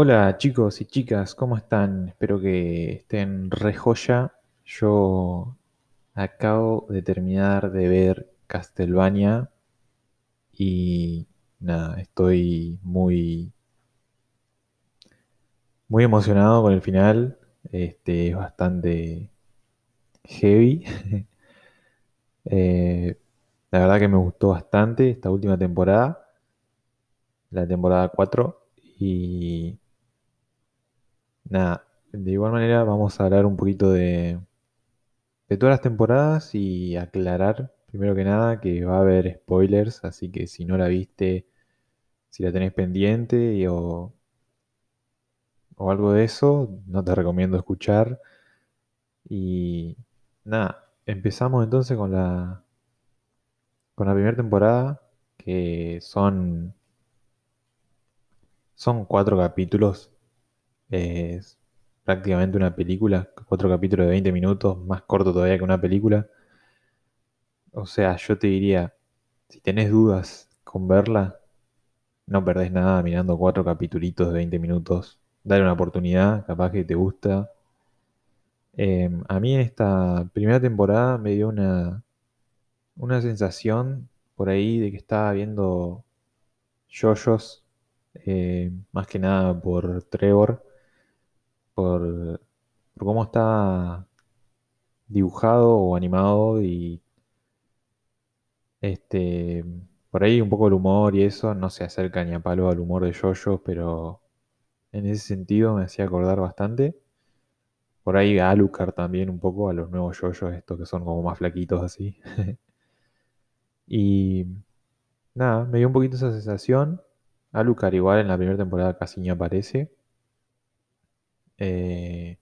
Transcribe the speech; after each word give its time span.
Hola 0.00 0.38
chicos 0.38 0.80
y 0.80 0.84
chicas, 0.86 1.34
¿cómo 1.34 1.56
están? 1.56 2.10
Espero 2.10 2.40
que 2.40 2.92
estén 2.92 3.50
re 3.50 3.74
joya. 3.74 4.32
Yo 4.64 5.56
acabo 6.14 6.86
de 6.88 7.02
terminar 7.02 7.72
de 7.72 7.88
ver 7.88 8.30
Castlevania 8.46 9.50
y 10.52 11.26
nada, 11.58 12.00
estoy 12.00 12.78
muy 12.84 13.52
muy 15.88 16.04
emocionado 16.04 16.62
con 16.62 16.72
el 16.72 16.80
final. 16.82 17.38
Este 17.72 18.28
es 18.28 18.36
bastante 18.36 19.30
heavy. 20.24 20.84
Eh, 22.50 23.18
la 23.70 23.80
verdad 23.80 23.98
que 23.98 24.08
me 24.08 24.16
gustó 24.16 24.48
bastante 24.50 25.10
esta 25.10 25.30
última 25.30 25.58
temporada, 25.58 26.30
la 27.50 27.66
temporada 27.66 28.08
4 28.08 28.62
y 28.98 29.78
Nada, 31.50 31.84
de 32.12 32.30
igual 32.30 32.52
manera 32.52 32.84
vamos 32.84 33.18
a 33.20 33.24
hablar 33.24 33.44
un 33.44 33.56
poquito 33.56 33.90
de, 33.90 34.38
de 35.48 35.56
todas 35.56 35.72
las 35.72 35.80
temporadas 35.80 36.54
y 36.54 36.96
aclarar, 36.96 37.74
primero 37.88 38.14
que 38.14 38.22
nada, 38.24 38.60
que 38.60 38.84
va 38.84 38.98
a 38.98 39.00
haber 39.00 39.34
spoilers, 39.42 40.04
así 40.04 40.30
que 40.30 40.46
si 40.46 40.64
no 40.64 40.78
la 40.78 40.86
viste, 40.88 41.46
si 42.30 42.42
la 42.44 42.52
tenés 42.52 42.72
pendiente 42.74 43.68
o, 43.68 44.12
o 45.76 45.90
algo 45.90 46.12
de 46.12 46.24
eso, 46.24 46.68
no 46.86 47.02
te 47.02 47.14
recomiendo 47.14 47.56
escuchar. 47.56 48.20
Y 49.28 49.96
nada, 50.44 50.90
empezamos 51.06 51.62
entonces 51.64 51.96
con 51.96 52.10
la, 52.12 52.64
con 53.94 54.06
la 54.06 54.14
primera 54.14 54.34
temporada, 54.36 55.02
que 55.36 55.98
son, 56.00 56.74
son 58.74 59.04
cuatro 59.04 59.36
capítulos. 59.36 60.10
Es 60.90 61.58
prácticamente 62.04 62.56
una 62.58 62.74
película, 62.76 63.30
cuatro 63.46 63.68
capítulos 63.70 64.06
de 64.06 64.10
20 64.10 64.32
minutos, 64.32 64.78
más 64.84 65.02
corto 65.02 65.32
todavía 65.32 65.56
que 65.58 65.64
una 65.64 65.80
película. 65.80 66.26
O 67.72 67.86
sea, 67.86 68.14
yo 68.16 68.38
te 68.38 68.46
diría, 68.48 68.92
si 69.48 69.60
tenés 69.60 69.90
dudas 69.90 70.50
con 70.64 70.86
verla, 70.88 71.40
no 72.26 72.44
perdés 72.44 72.72
nada 72.72 73.02
mirando 73.02 73.38
cuatro 73.38 73.64
capitulitos 73.64 74.28
de 74.28 74.34
20 74.34 74.58
minutos. 74.58 75.20
Dale 75.44 75.62
una 75.62 75.72
oportunidad, 75.74 76.46
capaz 76.46 76.72
que 76.72 76.84
te 76.84 76.94
gusta. 76.94 77.50
Eh, 78.76 79.10
a 79.28 79.40
mí 79.40 79.54
en 79.54 79.60
esta 79.60 80.28
primera 80.32 80.60
temporada 80.60 81.18
me 81.18 81.32
dio 81.32 81.48
una, 81.48 82.02
una 82.96 83.22
sensación 83.22 84.08
por 84.36 84.50
ahí 84.50 84.80
de 84.80 84.90
que 84.92 84.98
estaba 84.98 85.32
viendo 85.32 86.04
yoyos, 86.90 87.64
eh, 88.14 88.72
más 88.92 89.06
que 89.08 89.18
nada 89.20 89.60
por 89.60 90.02
Trevor, 90.04 90.64
por, 91.78 92.40
cómo 92.98 93.22
está 93.22 94.04
dibujado 95.06 95.76
o 95.76 95.94
animado 95.96 96.60
y 96.60 97.00
este, 98.80 99.64
por 100.10 100.24
ahí 100.24 100.40
un 100.40 100.48
poco 100.48 100.66
el 100.66 100.72
humor 100.74 101.14
y 101.14 101.22
eso 101.22 101.54
no 101.54 101.70
se 101.70 101.84
acerca 101.84 102.24
ni 102.24 102.34
a 102.34 102.40
palo 102.40 102.68
al 102.68 102.80
humor 102.80 103.04
de 103.04 103.12
yoyos, 103.12 103.60
pero 103.64 104.20
en 104.92 105.06
ese 105.06 105.26
sentido 105.28 105.74
me 105.74 105.84
hacía 105.84 106.06
acordar 106.06 106.40
bastante. 106.40 106.96
Por 108.02 108.16
ahí 108.16 108.38
a 108.40 108.50
Alucard 108.50 108.92
también 108.92 109.30
un 109.30 109.38
poco, 109.38 109.68
a 109.68 109.72
los 109.72 109.88
nuevos 109.90 110.20
yoyos, 110.20 110.52
estos 110.54 110.78
que 110.78 110.86
son 110.86 111.04
como 111.04 111.22
más 111.22 111.38
flaquitos 111.38 111.82
así. 111.82 112.18
Y 113.90 114.46
nada, 115.34 115.64
me 115.64 115.78
dio 115.78 115.88
un 115.88 115.94
poquito 115.94 116.16
esa 116.16 116.32
sensación. 116.32 117.00
Alucard 117.52 117.94
igual 117.94 118.20
en 118.20 118.28
la 118.28 118.36
primera 118.36 118.58
temporada 118.58 118.98
casi 118.98 119.20
ni 119.20 119.30
aparece. 119.30 119.90
Eh, 121.58 122.38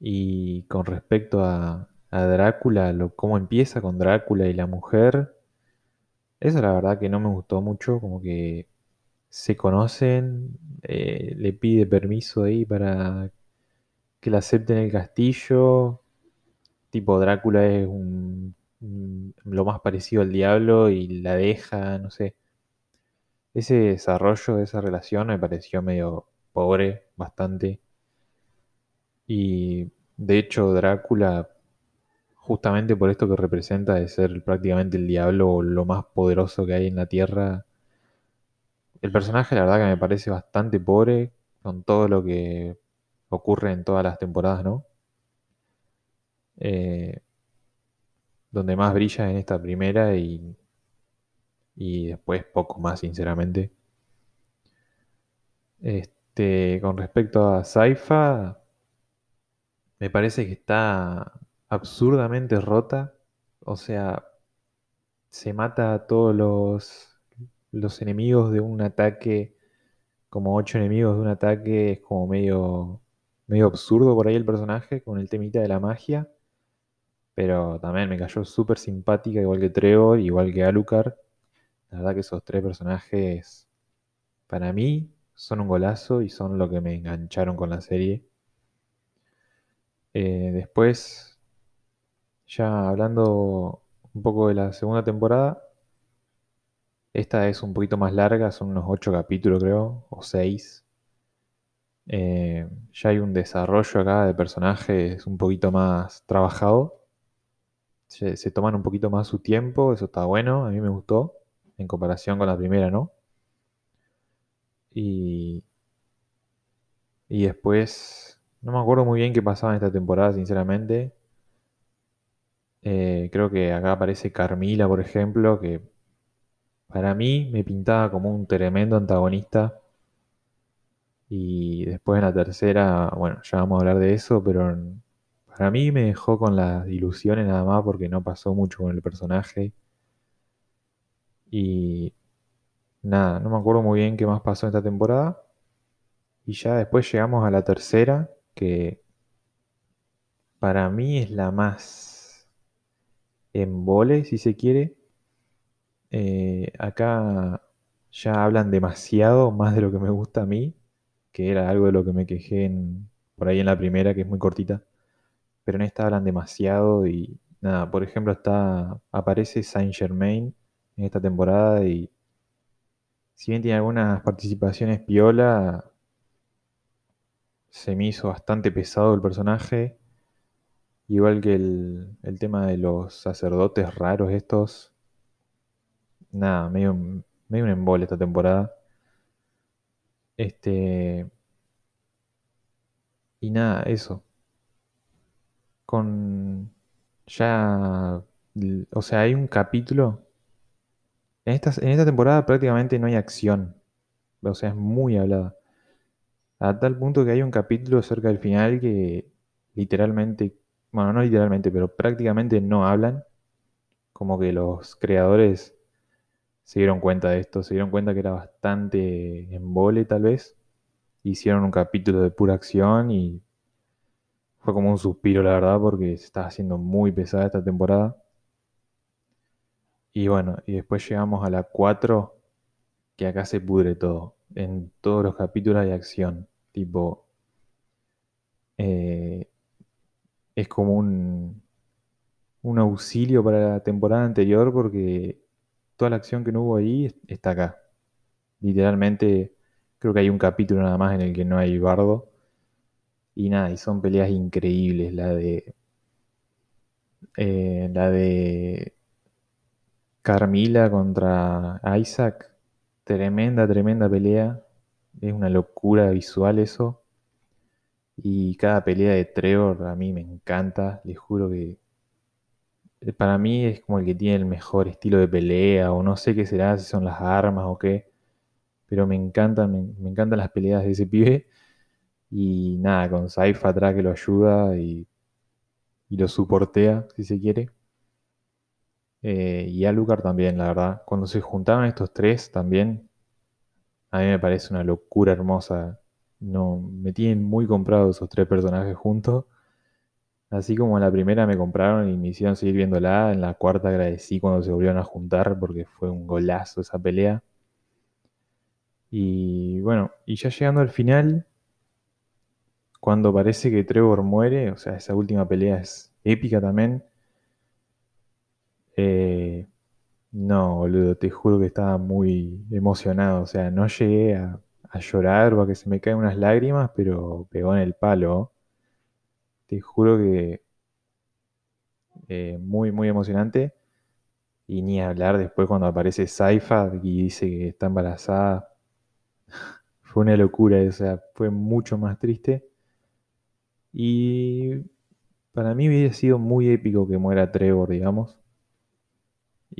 y 0.00 0.62
con 0.64 0.84
respecto 0.86 1.44
a, 1.44 1.88
Drácula, 2.10 2.92
lo, 2.92 3.14
cómo 3.14 3.36
empieza 3.36 3.80
con 3.80 3.96
Drácula 3.98 4.48
y 4.48 4.52
la 4.54 4.66
mujer, 4.66 5.36
eso 6.40 6.60
la 6.62 6.72
verdad 6.72 6.98
que 6.98 7.08
no 7.08 7.20
me 7.20 7.28
gustó 7.28 7.60
mucho, 7.60 8.00
como 8.00 8.20
que 8.22 8.68
se 9.30 9.56
conocen, 9.56 10.58
eh, 10.82 11.34
le 11.38 11.52
pide 11.54 11.86
permiso 11.86 12.44
ahí 12.44 12.64
para 12.66 13.30
que 14.20 14.30
la 14.30 14.38
acepten 14.38 14.78
el 14.78 14.92
castillo. 14.92 16.02
Tipo, 16.90 17.20
Drácula 17.20 17.66
es 17.66 17.86
un- 17.88 18.54
lo 19.44 19.64
más 19.64 19.80
parecido 19.80 20.22
al 20.22 20.32
diablo 20.32 20.90
y 20.90 21.08
la 21.22 21.36
deja, 21.36 21.98
no 21.98 22.10
sé. 22.10 22.36
Ese 23.52 23.74
desarrollo 23.74 24.56
de 24.56 24.64
esa 24.64 24.80
relación 24.80 25.26
me 25.26 25.38
pareció 25.38 25.82
medio 25.82 26.28
pobre, 26.54 27.08
bastante. 27.14 27.78
Y 29.28 29.92
de 30.16 30.38
hecho, 30.38 30.72
Drácula, 30.72 31.48
justamente 32.34 32.96
por 32.96 33.10
esto 33.10 33.28
que 33.28 33.36
representa 33.36 33.94
de 33.94 34.08
ser 34.08 34.42
prácticamente 34.44 34.96
el 34.96 35.06
diablo 35.06 35.62
lo 35.62 35.84
más 35.84 36.04
poderoso 36.06 36.66
que 36.66 36.74
hay 36.74 36.88
en 36.88 36.96
la 36.96 37.06
tierra, 37.06 37.66
el 39.02 39.12
personaje 39.12 39.54
la 39.54 39.62
verdad 39.62 39.78
que 39.78 39.84
me 39.86 39.96
parece 39.96 40.30
bastante 40.30 40.80
pobre 40.80 41.32
con 41.62 41.82
todo 41.84 42.08
lo 42.08 42.24
que 42.24 42.78
ocurre 43.28 43.72
en 43.72 43.84
todas 43.84 44.04
las 44.04 44.18
temporadas, 44.18 44.64
¿no? 44.64 44.84
Eh, 46.56 47.20
donde 48.50 48.76
más 48.76 48.92
brilla 48.92 49.30
en 49.30 49.36
esta 49.38 49.60
primera 49.60 50.14
y, 50.14 50.54
y 51.76 52.08
después 52.08 52.44
poco 52.44 52.78
más, 52.80 53.00
sinceramente. 53.00 53.70
Este, 55.80 56.78
con 56.80 56.96
respecto 56.96 57.48
a 57.48 57.64
Saifa, 57.64 58.58
me 60.00 60.10
parece 60.10 60.46
que 60.46 60.52
está 60.52 61.32
absurdamente 61.68 62.60
rota. 62.60 63.14
O 63.60 63.76
sea, 63.76 64.24
se 65.30 65.52
mata 65.52 65.94
a 65.94 66.06
todos 66.06 66.34
los, 66.34 67.08
los 67.72 68.02
enemigos 68.02 68.52
de 68.52 68.60
un 68.60 68.80
ataque, 68.82 69.56
como 70.30 70.56
ocho 70.56 70.78
enemigos 70.78 71.16
de 71.16 71.22
un 71.22 71.28
ataque, 71.28 71.92
es 71.92 72.00
como 72.00 72.26
medio, 72.28 73.02
medio 73.48 73.66
absurdo 73.68 74.14
por 74.16 74.28
ahí 74.28 74.36
el 74.36 74.46
personaje 74.46 75.02
con 75.02 75.18
el 75.20 75.30
temita 75.30 75.60
de 75.60 75.68
la 75.68 75.80
magia. 75.80 76.28
Pero 77.34 77.78
también 77.80 78.08
me 78.08 78.18
cayó 78.18 78.44
súper 78.44 78.78
simpática, 78.78 79.40
igual 79.40 79.60
que 79.60 79.70
Trevor, 79.70 80.18
igual 80.20 80.52
que 80.52 80.64
Alucard. 80.64 81.14
La 81.90 81.98
verdad 81.98 82.14
que 82.14 82.20
esos 82.20 82.44
tres 82.44 82.62
personajes, 82.62 83.68
para 84.48 84.72
mí, 84.72 85.12
son 85.34 85.60
un 85.62 85.68
golazo 85.68 86.22
y 86.22 86.30
son 86.30 86.58
lo 86.58 86.68
que 86.70 86.80
me 86.82 86.94
engancharon 86.94 87.56
con 87.56 87.70
la 87.70 87.80
serie. 87.82 88.24
Eh, 90.20 90.50
después, 90.52 91.38
ya 92.48 92.88
hablando 92.88 93.82
un 94.12 94.22
poco 94.22 94.48
de 94.48 94.54
la 94.54 94.72
segunda 94.72 95.04
temporada, 95.04 95.62
esta 97.12 97.46
es 97.50 97.62
un 97.62 97.74
poquito 97.74 97.98
más 97.98 98.14
larga, 98.14 98.50
son 98.50 98.70
unos 98.70 98.84
ocho 98.88 99.12
capítulos 99.12 99.62
creo, 99.62 100.06
o 100.08 100.22
seis. 100.22 100.86
Eh, 102.08 102.66
ya 102.92 103.10
hay 103.10 103.18
un 103.18 103.32
desarrollo 103.32 104.00
acá 104.00 104.26
de 104.26 104.34
personajes 104.34 105.26
un 105.26 105.38
poquito 105.38 105.70
más 105.70 106.24
trabajado. 106.26 107.04
Se, 108.08 108.36
se 108.36 108.50
toman 108.50 108.74
un 108.74 108.82
poquito 108.82 109.08
más 109.08 109.28
su 109.28 109.38
tiempo, 109.38 109.92
eso 109.92 110.06
está 110.06 110.24
bueno, 110.24 110.66
a 110.66 110.70
mí 110.70 110.80
me 110.80 110.88
gustó, 110.88 111.34
en 111.76 111.86
comparación 111.86 112.36
con 112.38 112.48
la 112.48 112.56
primera, 112.56 112.90
¿no? 112.90 113.12
Y, 114.94 115.62
y 117.28 117.44
después, 117.44 118.27
no 118.62 118.72
me 118.72 118.78
acuerdo 118.78 119.04
muy 119.04 119.20
bien 119.20 119.32
qué 119.32 119.42
pasaba 119.42 119.72
en 119.72 119.76
esta 119.82 119.92
temporada, 119.92 120.32
sinceramente. 120.32 121.12
Eh, 122.82 123.28
creo 123.32 123.50
que 123.50 123.72
acá 123.72 123.92
aparece 123.92 124.32
Carmila, 124.32 124.88
por 124.88 125.00
ejemplo, 125.00 125.60
que 125.60 125.80
para 126.86 127.14
mí 127.14 127.48
me 127.50 127.64
pintaba 127.64 128.10
como 128.10 128.28
un 128.30 128.46
tremendo 128.46 128.94
antagonista. 128.98 129.80
Y 131.30 131.84
después 131.84 132.18
en 132.18 132.24
la 132.24 132.32
tercera, 132.34 133.10
bueno, 133.16 133.40
ya 133.44 133.58
vamos 133.58 133.76
a 133.78 133.80
hablar 133.80 133.98
de 133.98 134.14
eso, 134.14 134.42
pero 134.42 134.76
para 135.46 135.70
mí 135.70 135.92
me 135.92 136.02
dejó 136.04 136.38
con 136.38 136.56
las 136.56 136.88
ilusiones 136.88 137.46
nada 137.46 137.64
más 137.64 137.82
porque 137.84 138.08
no 138.08 138.22
pasó 138.22 138.54
mucho 138.54 138.78
con 138.82 138.92
el 138.94 139.02
personaje. 139.02 139.72
Y 141.50 142.12
nada, 143.02 143.40
no 143.40 143.50
me 143.50 143.58
acuerdo 143.58 143.82
muy 143.82 144.00
bien 144.00 144.16
qué 144.16 144.26
más 144.26 144.42
pasó 144.42 144.66
en 144.66 144.70
esta 144.70 144.82
temporada. 144.82 145.42
Y 146.46 146.54
ya 146.54 146.74
después 146.74 147.12
llegamos 147.12 147.44
a 147.46 147.50
la 147.52 147.62
tercera, 147.62 148.28
que 148.58 149.02
para 150.60 150.88
mí 150.88 151.18
es 151.18 151.30
la 151.32 151.50
más 151.50 152.48
embole, 153.52 154.24
si 154.24 154.38
se 154.38 154.56
quiere. 154.56 154.96
Eh, 156.10 156.72
acá 156.78 157.62
ya 158.12 158.44
hablan 158.44 158.70
demasiado, 158.70 159.50
más 159.50 159.74
de 159.74 159.82
lo 159.82 159.92
que 159.92 159.98
me 159.98 160.10
gusta 160.10 160.42
a 160.42 160.46
mí, 160.46 160.74
que 161.32 161.50
era 161.50 161.68
algo 161.70 161.86
de 161.86 161.92
lo 161.92 162.04
que 162.04 162.12
me 162.12 162.26
quejé 162.26 162.64
en- 162.66 163.08
por 163.36 163.48
ahí 163.48 163.60
en 163.60 163.66
la 163.66 163.78
primera, 163.78 164.14
que 164.14 164.22
es 164.22 164.26
muy 164.26 164.38
cortita. 164.38 164.82
Pero 165.64 165.76
en 165.78 165.82
esta 165.84 166.06
hablan 166.06 166.24
demasiado 166.24 167.06
y 167.08 167.40
nada, 167.60 167.90
por 167.90 168.04
ejemplo, 168.04 168.32
está, 168.32 169.00
aparece 169.12 169.62
Saint 169.64 169.94
Germain 169.94 170.54
en 170.96 171.04
esta 171.04 171.20
temporada 171.20 171.84
y 171.86 172.10
si 173.34 173.52
bien 173.52 173.62
tiene 173.62 173.76
algunas 173.78 174.20
participaciones 174.22 175.00
piola, 175.00 175.84
se 177.78 177.94
me 177.94 178.06
hizo 178.08 178.28
bastante 178.28 178.72
pesado 178.72 179.14
el 179.14 179.22
personaje. 179.22 179.96
Igual 181.08 181.40
que 181.40 181.54
el, 181.54 182.16
el 182.22 182.38
tema 182.38 182.66
de 182.66 182.76
los 182.76 183.14
sacerdotes 183.14 183.94
raros 183.94 184.32
estos. 184.32 184.92
Nada, 186.32 186.68
medio, 186.70 186.94
medio 187.48 187.64
un 187.64 187.70
embole 187.70 188.04
esta 188.04 188.16
temporada. 188.16 188.72
Este. 190.38 191.26
Y 193.40 193.50
nada, 193.50 193.82
eso. 193.82 194.22
Con. 195.86 196.70
Ya. 197.26 198.22
O 198.92 199.02
sea, 199.02 199.20
hay 199.20 199.34
un 199.34 199.46
capítulo. 199.46 200.22
En 201.44 201.54
esta, 201.54 201.72
en 201.80 201.88
esta 201.88 202.04
temporada 202.04 202.46
prácticamente 202.46 202.98
no 202.98 203.06
hay 203.08 203.14
acción. 203.16 203.74
O 204.42 204.54
sea, 204.54 204.70
es 204.70 204.74
muy 204.76 205.16
hablada. 205.16 205.57
A 206.60 206.78
tal 206.78 206.96
punto 206.98 207.24
que 207.24 207.32
hay 207.32 207.42
un 207.42 207.50
capítulo 207.50 208.02
cerca 208.02 208.28
del 208.28 208.38
final 208.38 208.80
que 208.80 209.28
literalmente, 209.74 210.54
bueno, 210.92 211.12
no 211.12 211.22
literalmente, 211.22 211.70
pero 211.70 211.88
prácticamente 211.88 212.60
no 212.60 212.86
hablan. 212.86 213.24
Como 214.12 214.38
que 214.38 214.52
los 214.52 214.96
creadores 214.96 215.76
se 216.64 216.80
dieron 216.80 217.00
cuenta 217.00 217.30
de 217.30 217.40
esto, 217.40 217.62
se 217.62 217.74
dieron 217.74 217.90
cuenta 217.90 218.14
que 218.14 218.20
era 218.20 218.32
bastante 218.32 219.54
embole 219.54 220.04
tal 220.06 220.22
vez. 220.24 220.56
Hicieron 221.24 221.64
un 221.64 221.72
capítulo 221.72 222.22
de 222.22 222.30
pura 222.32 222.54
acción 222.54 223.10
y 223.12 223.42
fue 224.60 224.72
como 224.72 224.92
un 224.92 224.98
suspiro, 224.98 225.42
la 225.42 225.50
verdad, 225.54 225.80
porque 225.80 226.16
se 226.16 226.26
estaba 226.26 226.46
haciendo 226.46 226.78
muy 226.78 227.10
pesada 227.10 227.46
esta 227.46 227.64
temporada. 227.64 228.16
Y 230.12 230.28
bueno, 230.28 230.58
y 230.66 230.74
después 230.74 231.08
llegamos 231.08 231.46
a 231.46 231.50
la 231.50 231.62
4, 231.62 232.34
que 233.16 233.28
acá 233.28 233.44
se 233.46 233.60
pudre 233.60 233.94
todo. 233.96 234.36
En 234.56 234.92
todos 235.02 235.24
los 235.24 235.36
capítulos 235.36 235.82
hay 235.82 235.92
acción. 235.92 236.47
Tipo, 236.72 237.26
eh, 238.78 239.48
es 240.54 240.68
como 240.68 240.94
un, 240.94 241.62
un 242.62 242.78
auxilio 242.78 243.42
para 243.44 243.60
la 243.74 243.80
temporada 243.82 244.24
anterior 244.24 244.72
porque 244.72 245.40
toda 245.96 246.10
la 246.10 246.16
acción 246.16 246.44
que 246.44 246.52
no 246.52 246.62
hubo 246.62 246.76
ahí 246.76 247.14
está 247.28 247.50
acá. 247.50 247.78
Literalmente, 248.60 249.54
creo 249.98 250.14
que 250.14 250.20
hay 250.22 250.30
un 250.30 250.38
capítulo 250.38 250.82
nada 250.82 250.98
más 250.98 251.14
en 251.16 251.22
el 251.22 251.34
que 251.34 251.44
no 251.44 251.58
hay 251.58 251.78
bardo. 251.78 252.30
Y 253.34 253.48
nada, 253.48 253.70
y 253.70 253.78
son 253.78 254.02
peleas 254.02 254.28
increíbles. 254.28 255.14
La 255.14 255.34
de. 255.34 255.74
eh, 257.36 257.88
la 257.92 258.10
de 258.10 258.94
Carmila 260.22 260.88
contra 260.90 261.80
Isaac. 261.98 262.52
Tremenda, 263.04 263.66
tremenda 263.66 264.08
pelea. 264.08 264.60
Es 265.20 265.32
una 265.32 265.48
locura 265.48 266.10
visual 266.10 266.58
eso. 266.58 267.02
Y 268.18 268.56
cada 268.56 268.84
pelea 268.84 269.14
de 269.14 269.24
Trevor 269.24 269.86
a 269.86 269.94
mí 269.94 270.12
me 270.12 270.20
encanta. 270.20 271.00
Les 271.04 271.18
juro 271.18 271.50
que 271.50 271.78
eh, 273.00 273.12
para 273.12 273.38
mí 273.38 273.64
es 273.64 273.80
como 273.80 273.98
el 273.98 274.04
que 274.06 274.14
tiene 274.14 274.36
el 274.36 274.44
mejor 274.44 274.88
estilo 274.88 275.18
de 275.18 275.28
pelea. 275.28 275.92
O 275.92 276.02
no 276.02 276.16
sé 276.16 276.34
qué 276.34 276.46
será, 276.46 276.76
si 276.78 276.84
son 276.84 277.04
las 277.04 277.20
armas 277.20 277.64
o 277.68 277.78
qué. 277.78 278.10
Pero 278.86 279.06
me 279.06 279.16
encantan, 279.16 279.72
me, 279.72 280.10
encantan 280.10 280.38
las 280.40 280.50
peleas 280.50 280.84
de 280.84 280.92
ese 280.92 281.06
pibe. 281.06 281.48
Y 282.30 282.78
nada, 282.80 283.10
con 283.10 283.30
Saifa 283.30 283.70
atrás 283.70 283.94
que 283.94 284.02
lo 284.02 284.12
ayuda 284.12 284.76
y, 284.78 285.06
lo 286.10 286.28
soportea, 286.28 287.06
si 287.16 287.24
se 287.24 287.40
quiere. 287.40 287.70
Eh, 289.22 289.66
y 289.68 289.84
a 289.84 289.92
Lucar 289.92 290.22
también, 290.22 290.58
la 290.58 290.68
verdad. 290.68 291.02
Cuando 291.06 291.26
se 291.26 291.40
juntaban 291.40 291.86
estos 291.86 292.12
tres 292.12 292.50
también, 292.50 293.07
a 294.10 294.18
mí 294.20 294.26
me 294.26 294.38
parece 294.38 294.72
una 294.74 294.84
locura 294.84 295.32
hermosa. 295.32 296.00
No, 296.40 296.78
me 296.78 297.12
tienen 297.12 297.42
muy 297.44 297.66
comprado 297.66 298.10
esos 298.10 298.28
tres 298.28 298.46
personajes 298.46 298.96
juntos. 298.96 299.44
Así 300.50 300.76
como 300.76 300.98
en 300.98 301.04
la 301.04 301.10
primera 301.10 301.46
me 301.46 301.56
compraron 301.56 302.10
y 302.10 302.18
me 302.18 302.28
hicieron 302.28 302.54
seguir 302.54 302.76
viéndola, 302.76 303.32
en 303.32 303.40
la 303.40 303.54
cuarta 303.54 303.88
agradecí 303.88 304.40
cuando 304.40 304.62
se 304.62 304.70
volvieron 304.70 304.98
a 304.98 305.02
juntar 305.02 305.58
porque 305.58 305.86
fue 305.86 306.10
un 306.10 306.26
golazo 306.26 306.82
esa 306.82 306.98
pelea. 306.98 307.42
Y 309.10 309.80
bueno, 309.82 310.12
y 310.24 310.36
ya 310.36 310.48
llegando 310.48 310.80
al 310.80 310.88
final, 310.88 311.46
cuando 313.00 313.32
parece 313.34 313.72
que 313.72 313.82
Trevor 313.82 314.22
muere, 314.22 314.70
o 314.70 314.76
sea, 314.76 314.94
esa 314.96 315.14
última 315.16 315.48
pelea 315.48 315.78
es 315.78 316.12
épica 316.22 316.60
también. 316.60 317.02
Eh, 318.96 319.67
no, 320.32 320.76
boludo, 320.76 321.16
te 321.16 321.30
juro 321.30 321.58
que 321.58 321.66
estaba 321.66 321.98
muy 321.98 322.64
emocionado. 322.70 323.42
O 323.42 323.46
sea, 323.46 323.70
no 323.70 323.86
llegué 323.88 324.36
a, 324.36 324.60
llorar 325.00 325.54
o 325.54 325.62
a 325.62 325.66
que 325.66 325.74
se 325.74 325.88
me 325.88 326.00
caen 326.00 326.16
unas 326.18 326.36
lágrimas, 326.36 326.90
pero 326.94 327.46
pegó 327.50 327.74
en 327.74 327.82
el 327.82 327.94
palo. 327.94 328.52
Te 329.68 329.80
juro 329.80 330.18
que 330.18 330.62
eh, 332.28 332.58
muy, 332.60 332.92
muy 332.92 333.08
emocionante. 333.08 333.74
Y 334.66 334.82
ni 334.82 335.00
hablar 335.02 335.38
después 335.38 335.68
cuando 335.68 335.86
aparece 335.86 336.26
Saifa 336.26 336.92
y 337.02 337.22
dice 337.24 337.48
que 337.48 337.68
está 337.68 337.86
embarazada. 337.86 338.70
Fue 340.02 340.22
una 340.22 340.36
locura, 340.36 340.78
o 340.88 340.92
sea, 340.92 341.22
fue 341.34 341.50
mucho 341.50 341.98
más 341.98 342.18
triste. 342.18 342.66
Y 343.92 344.76
para 345.52 345.74
mí 345.74 345.88
hubiera 345.88 346.12
sido 346.14 346.38
muy 346.38 346.70
épico 346.70 347.06
que 347.08 347.18
muera 347.18 347.52
Trevor, 347.52 347.90
digamos. 347.90 348.38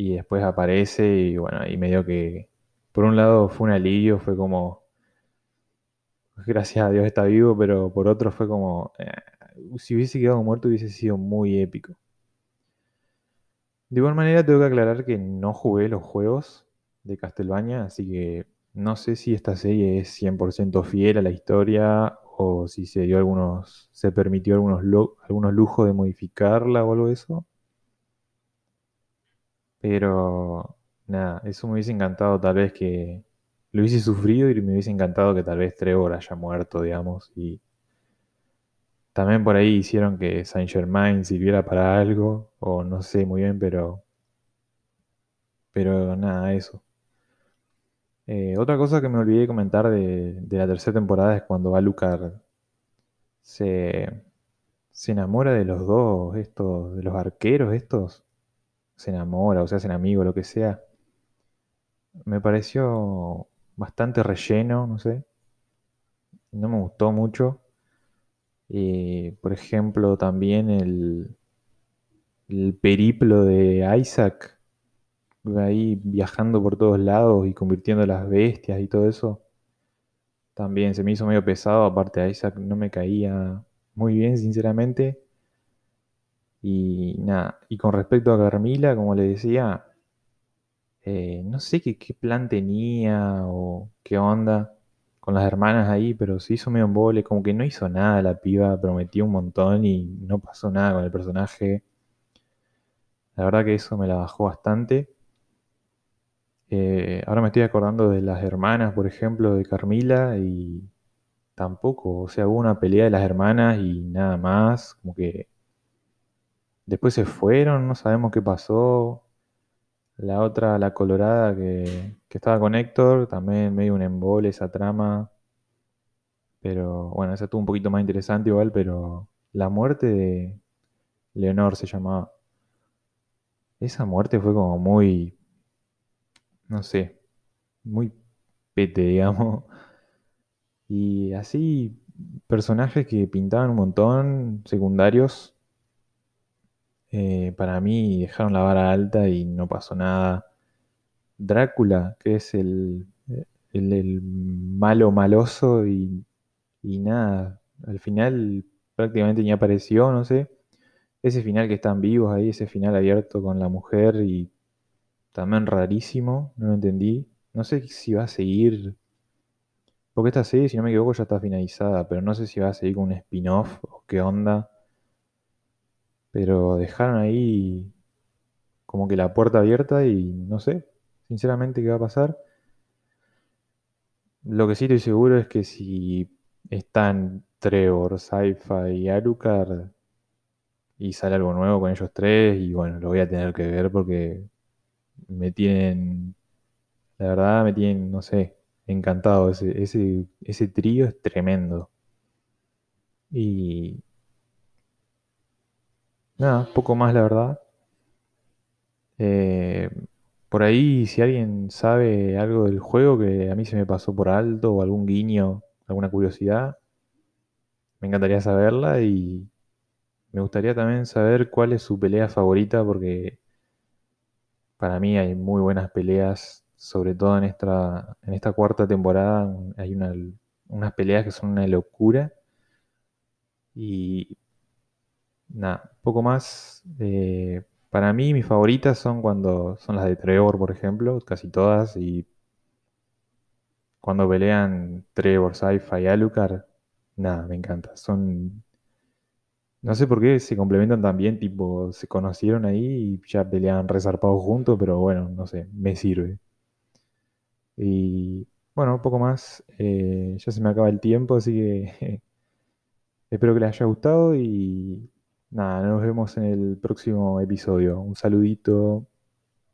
Y 0.01 0.15
después 0.15 0.45
aparece 0.45 1.05
y 1.09 1.39
bueno, 1.39 1.67
y 1.67 1.77
medio 1.77 2.05
que, 2.07 2.49
por 2.93 3.03
un 3.05 3.17
lado 3.17 3.49
fue 3.49 3.67
un 3.67 3.73
alivio, 3.73 4.21
fue 4.21 4.37
como, 4.37 4.85
gracias 6.47 6.85
a 6.87 6.91
Dios 6.91 7.05
está 7.07 7.25
vivo, 7.25 7.57
pero 7.59 7.93
por 7.93 8.09
otro 8.09 8.31
fue 8.33 8.49
como, 8.49 8.93
eh, 8.99 9.11
si 9.79 9.95
hubiese 9.95 10.21
quedado 10.21 10.43
muerto 10.43 10.69
hubiese 10.69 10.89
sido 10.89 11.17
muy 11.19 11.61
épico. 11.61 11.99
De 13.91 14.01
igual 14.01 14.15
manera 14.15 14.45
tengo 14.45 14.61
que 14.61 14.67
aclarar 14.67 15.05
que 15.05 15.19
no 15.19 15.53
jugué 15.55 15.89
los 15.89 16.03
juegos 16.03 16.67
de 17.05 17.17
Castlevania, 17.17 17.85
así 17.85 18.07
que 18.09 18.47
no 18.75 18.97
sé 18.97 19.17
si 19.17 19.35
esta 19.35 19.57
serie 19.57 19.99
es 19.99 20.09
100% 20.11 20.85
fiel 20.85 21.19
a 21.19 21.23
la 21.23 21.31
historia 21.31 22.19
o 22.37 22.69
si 22.69 22.87
se 22.87 23.03
dio 23.03 23.19
algunos, 23.19 23.89
se 23.93 24.13
permitió 24.13 24.55
algunos, 24.55 24.83
algunos 25.29 25.53
lujos 25.55 25.87
de 25.87 25.93
modificarla 25.93 26.85
o 26.85 26.93
algo 26.93 27.09
de 27.09 27.15
eso. 27.15 27.47
Pero 29.81 30.77
nada, 31.07 31.43
eso 31.45 31.67
me 31.67 31.75
hubiese 31.75 31.93
encantado 31.93 32.41
tal 32.41 32.55
vez 32.57 32.73
que 32.73 33.25
lo 33.73 33.83
hubiese 33.83 34.01
sufrido 34.01 34.51
y 34.51 34.61
me 34.63 34.73
hubiese 34.73 34.91
encantado 34.91 35.35
que 35.35 35.43
tal 35.43 35.59
vez 35.59 35.77
Trevor 35.77 36.15
haya 36.15 36.37
muerto, 36.37 36.83
digamos. 36.83 37.33
Y 37.37 37.61
también 39.13 39.45
por 39.45 39.55
ahí 39.55 39.77
hicieron 39.77 40.17
que 40.19 40.47
Saint 40.47 40.71
Germain 40.71 41.23
sirviera 41.23 41.63
para 41.63 42.01
algo, 42.01 42.53
o 42.59 42.83
no 42.85 43.03
sé 43.03 43.27
muy 43.27 43.43
bien, 43.43 43.59
pero, 43.59 44.03
pero 45.73 46.15
nada, 46.17 46.53
eso. 46.55 46.83
Eh, 48.29 48.55
otra 48.57 48.77
cosa 48.79 49.01
que 49.01 49.09
me 49.09 49.19
olvidé 49.19 49.41
de 49.41 49.47
comentar 49.49 49.91
de, 49.91 50.35
de 50.41 50.57
la 50.57 50.69
tercera 50.69 50.95
temporada 51.01 51.37
es 51.37 51.43
cuando 51.43 51.75
Alucard 51.75 52.35
se, 53.43 54.23
se 54.93 55.13
enamora 55.13 55.53
de 55.55 55.65
los 55.65 55.87
dos, 55.87 56.37
estos, 56.37 56.97
de 56.97 57.03
los 57.05 57.15
arqueros 57.17 57.75
estos. 57.75 58.25
Se 58.99 59.09
enamora, 59.09 59.63
o 59.63 59.67
se 59.67 59.77
hacen 59.77 59.93
amigos, 59.93 60.27
lo 60.27 60.35
que 60.35 60.45
sea. 60.45 60.83
Me 62.27 62.41
pareció 62.41 63.49
bastante 63.77 64.23
relleno, 64.23 64.87
no 64.87 64.99
sé. 64.99 65.25
No 66.53 66.69
me 66.69 66.79
gustó 66.79 67.11
mucho. 67.11 67.63
Por 69.41 69.53
ejemplo, 69.53 70.17
también 70.17 70.71
el, 70.71 71.37
el 72.49 72.75
periplo 72.75 73.45
de 73.45 73.87
Isaac, 73.99 74.59
ahí 75.59 76.01
viajando 76.05 76.63
por 76.63 76.77
todos 76.79 76.99
lados 76.99 77.47
y 77.47 77.55
convirtiendo 77.55 78.07
las 78.07 78.29
bestias 78.29 78.81
y 78.81 78.89
todo 78.89 79.09
eso. 79.09 79.43
También 80.55 80.95
se 80.95 81.03
me 81.05 81.13
hizo 81.13 81.25
medio 81.25 81.43
pesado, 81.45 81.85
aparte 81.85 82.29
Isaac 82.29 82.57
no 82.59 82.77
me 82.77 82.91
caía 82.91 83.65
muy 83.95 84.15
bien, 84.19 84.37
sinceramente. 84.37 85.23
Y 86.63 87.17
nada, 87.21 87.61
y 87.69 87.77
con 87.79 87.93
respecto 87.93 88.33
a 88.33 88.39
Carmila, 88.39 88.95
como 88.97 89.15
le 89.15 89.23
decía, 89.25 89.85
eh, 91.03 91.43
no 91.45 91.59
sé 91.61 91.81
qué, 91.81 92.15
plan 92.15 92.49
tenía 92.49 93.43
o 93.47 93.91
qué 94.03 94.19
onda 94.19 94.75
con 95.21 95.35
las 95.35 95.45
hermanas 95.45 95.89
ahí, 95.89 96.15
pero 96.15 96.41
se 96.41 96.55
hizo 96.55 96.71
medio 96.71 96.87
embole, 96.87 97.25
como 97.25 97.43
que 97.43 97.55
no 97.55 97.65
hizo 97.65 97.89
nada 97.89 98.23
la 98.23 98.35
piba, 98.41 98.81
prometió 98.81 99.25
un 99.25 99.33
montón 99.33 99.85
y 99.85 100.05
no 100.21 100.39
pasó 100.39 100.71
nada 100.71 100.95
con 100.95 101.05
el 101.05 101.11
personaje. 101.11 101.83
La 103.37 103.45
verdad 103.47 103.65
que 103.65 103.75
eso 103.75 103.97
me 103.97 104.07
la 104.07 104.17
bajó 104.17 104.45
bastante. 104.45 105.09
Eh, 106.71 107.23
ahora 107.27 107.41
me 107.41 107.49
estoy 107.49 107.63
acordando 107.63 108.11
de 108.11 108.21
las 108.23 108.43
hermanas, 108.45 108.93
por 108.95 109.07
ejemplo, 109.07 109.55
de 109.55 109.65
Carmila 109.65 110.37
y 110.39 110.83
tampoco, 111.55 112.23
o 112.23 112.29
sea, 112.29 112.49
hubo 112.49 112.59
una 112.59 112.81
pelea 112.81 113.05
de 113.05 113.11
las 113.11 113.23
hermanas 113.23 113.79
y 113.79 114.01
nada 114.03 114.37
más, 114.37 114.95
como 114.97 115.15
que 115.15 115.49
después 116.89 117.15
se 117.15 117.25
fueron, 117.27 117.87
no 117.89 117.95
sabemos 117.95 118.33
qué 118.33 118.43
pasó. 118.43 119.23
La 120.17 120.41
otra, 120.43 120.79
la 120.79 120.95
colorada 120.95 121.55
que, 121.57 122.17
estaba 122.31 122.61
con 122.61 122.75
Héctor, 122.75 123.29
también 123.29 123.75
medio 123.75 123.95
un 123.95 124.03
embole 124.03 124.49
esa 124.51 124.71
trama. 124.71 125.31
Pero 126.61 127.11
bueno, 127.11 127.35
esa 127.35 127.45
estuvo 127.45 127.61
un 127.61 127.67
poquito 127.67 127.91
más 127.91 128.01
interesante 128.01 128.51
igual, 128.51 128.73
pero 128.73 129.29
la 129.53 129.69
muerte 129.69 130.07
de 130.07 130.61
Leonor 131.35 131.77
se 131.77 131.87
llamaba. 131.87 132.33
Esa 133.81 134.05
muerte 134.05 134.41
fue 134.41 134.55
como 134.55 134.79
muy, 134.79 135.37
no 136.69 136.83
sé, 136.83 137.21
muy 137.85 138.13
pete, 138.75 139.03
digamos. 139.03 139.65
Y 140.89 141.33
así, 141.35 141.99
personajes 142.47 143.07
que 143.07 143.27
pintaban 143.27 143.71
un 143.71 143.77
montón, 143.77 144.63
secundarios, 144.67 145.58
eh, 147.11 147.53
para 147.57 147.81
mí 147.81 148.23
dejaron 148.23 148.53
la 148.53 148.61
vara 148.61 148.91
alta 148.93 149.29
y 149.29 149.45
no 149.45 149.67
pasó 149.69 149.95
nada. 149.95 150.47
Drácula, 151.39 152.17
que 152.21 152.37
es 152.37 152.55
el, 152.55 153.07
el, 153.73 153.93
el 153.93 154.23
malo 154.23 155.13
maloso 155.13 155.87
y, 155.87 156.25
y 156.83 156.99
nada, 157.01 157.61
al 157.87 158.01
final 158.01 158.65
prácticamente 158.97 159.43
ni 159.43 159.53
apareció, 159.53 160.13
no 160.13 160.25
sé. 160.25 160.49
Ese 161.23 161.43
final 161.43 161.69
que 161.69 161.75
están 161.75 162.01
vivos 162.01 162.35
ahí, 162.35 162.51
ese 162.51 162.67
final 162.69 162.97
abierto 162.97 163.43
con 163.43 163.59
la 163.61 163.69
mujer 163.69 164.17
y 164.23 164.51
también 165.33 165.67
rarísimo, 165.67 166.53
no 166.57 166.69
lo 166.69 166.75
entendí. 166.75 167.29
No 167.55 167.65
sé 167.65 167.83
si 167.89 168.15
va 168.15 168.25
a 168.25 168.29
seguir, 168.29 168.97
porque 170.15 170.29
esta 170.31 170.45
serie, 170.45 170.69
si 170.69 170.77
no 170.77 170.83
me 170.83 170.91
equivoco, 170.91 171.13
ya 171.13 171.23
está 171.25 171.41
finalizada, 171.41 172.09
pero 172.09 172.23
no 172.23 172.35
sé 172.35 172.47
si 172.47 172.61
va 172.61 172.69
a 172.71 172.75
seguir 172.75 172.97
con 172.97 173.05
un 173.05 173.13
spin-off 173.13 173.79
o 173.85 174.05
qué 174.07 174.21
onda. 174.21 174.71
Pero 176.39 176.77
dejaron 176.77 177.17
ahí 177.17 177.93
como 178.87 179.09
que 179.09 179.17
la 179.17 179.35
puerta 179.35 179.59
abierta 179.59 180.07
y 180.07 180.25
no 180.25 180.61
sé, 180.61 180.87
sinceramente, 181.27 181.83
qué 181.83 181.89
va 181.89 181.97
a 181.97 181.99
pasar. 181.99 182.39
Lo 184.45 184.69
que 184.69 184.77
sí 184.77 184.85
estoy 184.85 185.01
seguro 185.01 185.37
es 185.37 185.49
que 185.49 185.65
si 185.65 186.31
están 186.71 187.43
Trevor, 187.59 188.21
Sci-Fi 188.21 188.91
y 188.93 189.09
Alucard 189.09 189.91
y 190.97 191.13
sale 191.13 191.35
algo 191.35 191.53
nuevo 191.55 191.81
con 191.81 191.91
ellos 191.91 192.11
tres, 192.15 192.57
y 192.61 192.73
bueno, 192.73 193.01
lo 193.01 193.09
voy 193.09 193.19
a 193.19 193.29
tener 193.29 193.53
que 193.53 193.67
ver 193.67 193.91
porque 193.91 194.45
me 195.27 195.51
tienen, 195.51 196.37
la 197.19 197.29
verdad, 197.31 197.65
me 197.65 197.73
tienen, 197.73 198.13
no 198.13 198.23
sé, 198.23 198.57
encantado. 198.87 199.51
Ese, 199.51 199.83
ese, 199.83 200.27
ese 200.43 200.69
trío 200.69 201.07
es 201.07 201.21
tremendo. 201.21 201.91
Y 203.33 204.03
nada, 206.39 206.67
poco 206.75 206.95
más, 206.97 207.13
la 207.15 207.23
verdad. 207.23 207.61
Eh, 209.19 209.91
por 210.49 210.63
ahí, 210.63 211.07
si 211.07 211.21
alguien 211.23 211.71
sabe 211.71 212.39
algo 212.39 212.65
del 212.65 212.79
juego 212.81 213.19
que 213.19 213.51
a 213.51 213.55
mí 213.55 213.65
se 213.65 213.77
me 213.77 213.87
pasó 213.87 214.15
por 214.15 214.29
alto 214.29 214.73
o 214.75 214.83
algún 214.83 215.07
guiño, 215.07 215.63
alguna 215.87 216.11
curiosidad, 216.11 216.79
me 218.01 218.09
encantaría 218.09 218.41
saberla 218.41 219.01
y 219.03 219.49
me 220.33 220.41
gustaría 220.43 220.75
también 220.75 221.07
saber 221.07 221.51
cuál 221.51 221.73
es 221.75 221.83
su 221.83 221.99
pelea 222.01 222.29
favorita 222.29 222.85
porque 222.85 223.39
para 224.77 224.99
mí 225.01 225.19
hay 225.19 225.35
muy 225.35 225.61
buenas 225.61 225.91
peleas, 225.91 226.65
sobre 226.77 227.15
todo 227.15 227.37
en 227.39 227.45
esta, 227.45 228.17
en 228.23 228.35
esta 228.35 228.53
cuarta 228.53 228.87
temporada 228.87 229.55
hay 229.77 229.95
una- 229.95 230.15
unas 230.69 230.93
peleas 230.95 231.25
que 231.25 231.31
son 231.31 231.51
una 231.51 231.67
locura 231.67 232.33
y 233.75 234.37
nada, 235.49 235.93
poco 236.03 236.23
más. 236.23 236.83
eh, 237.01 237.63
para 237.91 238.13
mí 238.13 238.35
mis 238.35 238.47
favoritas 238.47 238.99
son 238.99 239.23
cuando 239.23 239.77
son 239.79 239.97
las 239.97 240.05
de 240.07 240.17
Trevor, 240.17 240.59
por 240.59 240.71
ejemplo, 240.71 241.21
casi 241.21 241.49
todas 241.51 241.97
y 241.97 242.27
cuando 244.01 244.29
pelean 244.29 245.05
Trevor, 245.15 245.55
Sci-Fi 245.55 246.03
y 246.03 246.07
Alucard, 246.09 246.63
nada, 247.17 247.47
me 247.47 247.57
encanta. 247.57 247.97
Son 247.97 248.63
No 249.83 249.95
sé 249.97 250.07
por 250.07 250.21
qué 250.21 250.39
se 250.39 250.57
complementan 250.57 251.03
tan 251.03 251.17
bien, 251.17 251.41
tipo, 251.41 251.93
se 251.93 252.07
conocieron 252.07 252.65
ahí 252.65 252.85
y 253.15 253.23
ya 253.27 253.49
peleaban 253.49 253.89
resarpados 253.89 254.41
juntos, 254.43 254.77
pero 254.79 254.99
bueno, 255.01 255.29
no 255.29 255.47
sé, 255.49 255.69
me 255.73 255.97
sirve. 255.97 256.39
Y 257.77 258.47
bueno, 258.75 258.95
un 258.97 259.03
poco 259.03 259.19
más, 259.19 259.65
eh, 259.79 260.37
ya 260.39 260.53
se 260.53 260.61
me 260.61 260.69
acaba 260.71 260.89
el 260.89 261.01
tiempo, 261.01 261.37
así 261.37 261.53
que 261.53 262.23
espero 263.31 263.55
que 263.55 263.61
les 263.61 263.69
haya 263.71 263.87
gustado 263.87 264.35
y 264.35 265.11
nada, 265.51 265.87
nos 265.87 266.03
vemos 266.03 266.37
en 266.37 266.45
el 266.45 266.79
próximo 266.79 267.41
episodio. 267.41 268.01
Un 268.01 268.15
saludito. 268.17 269.07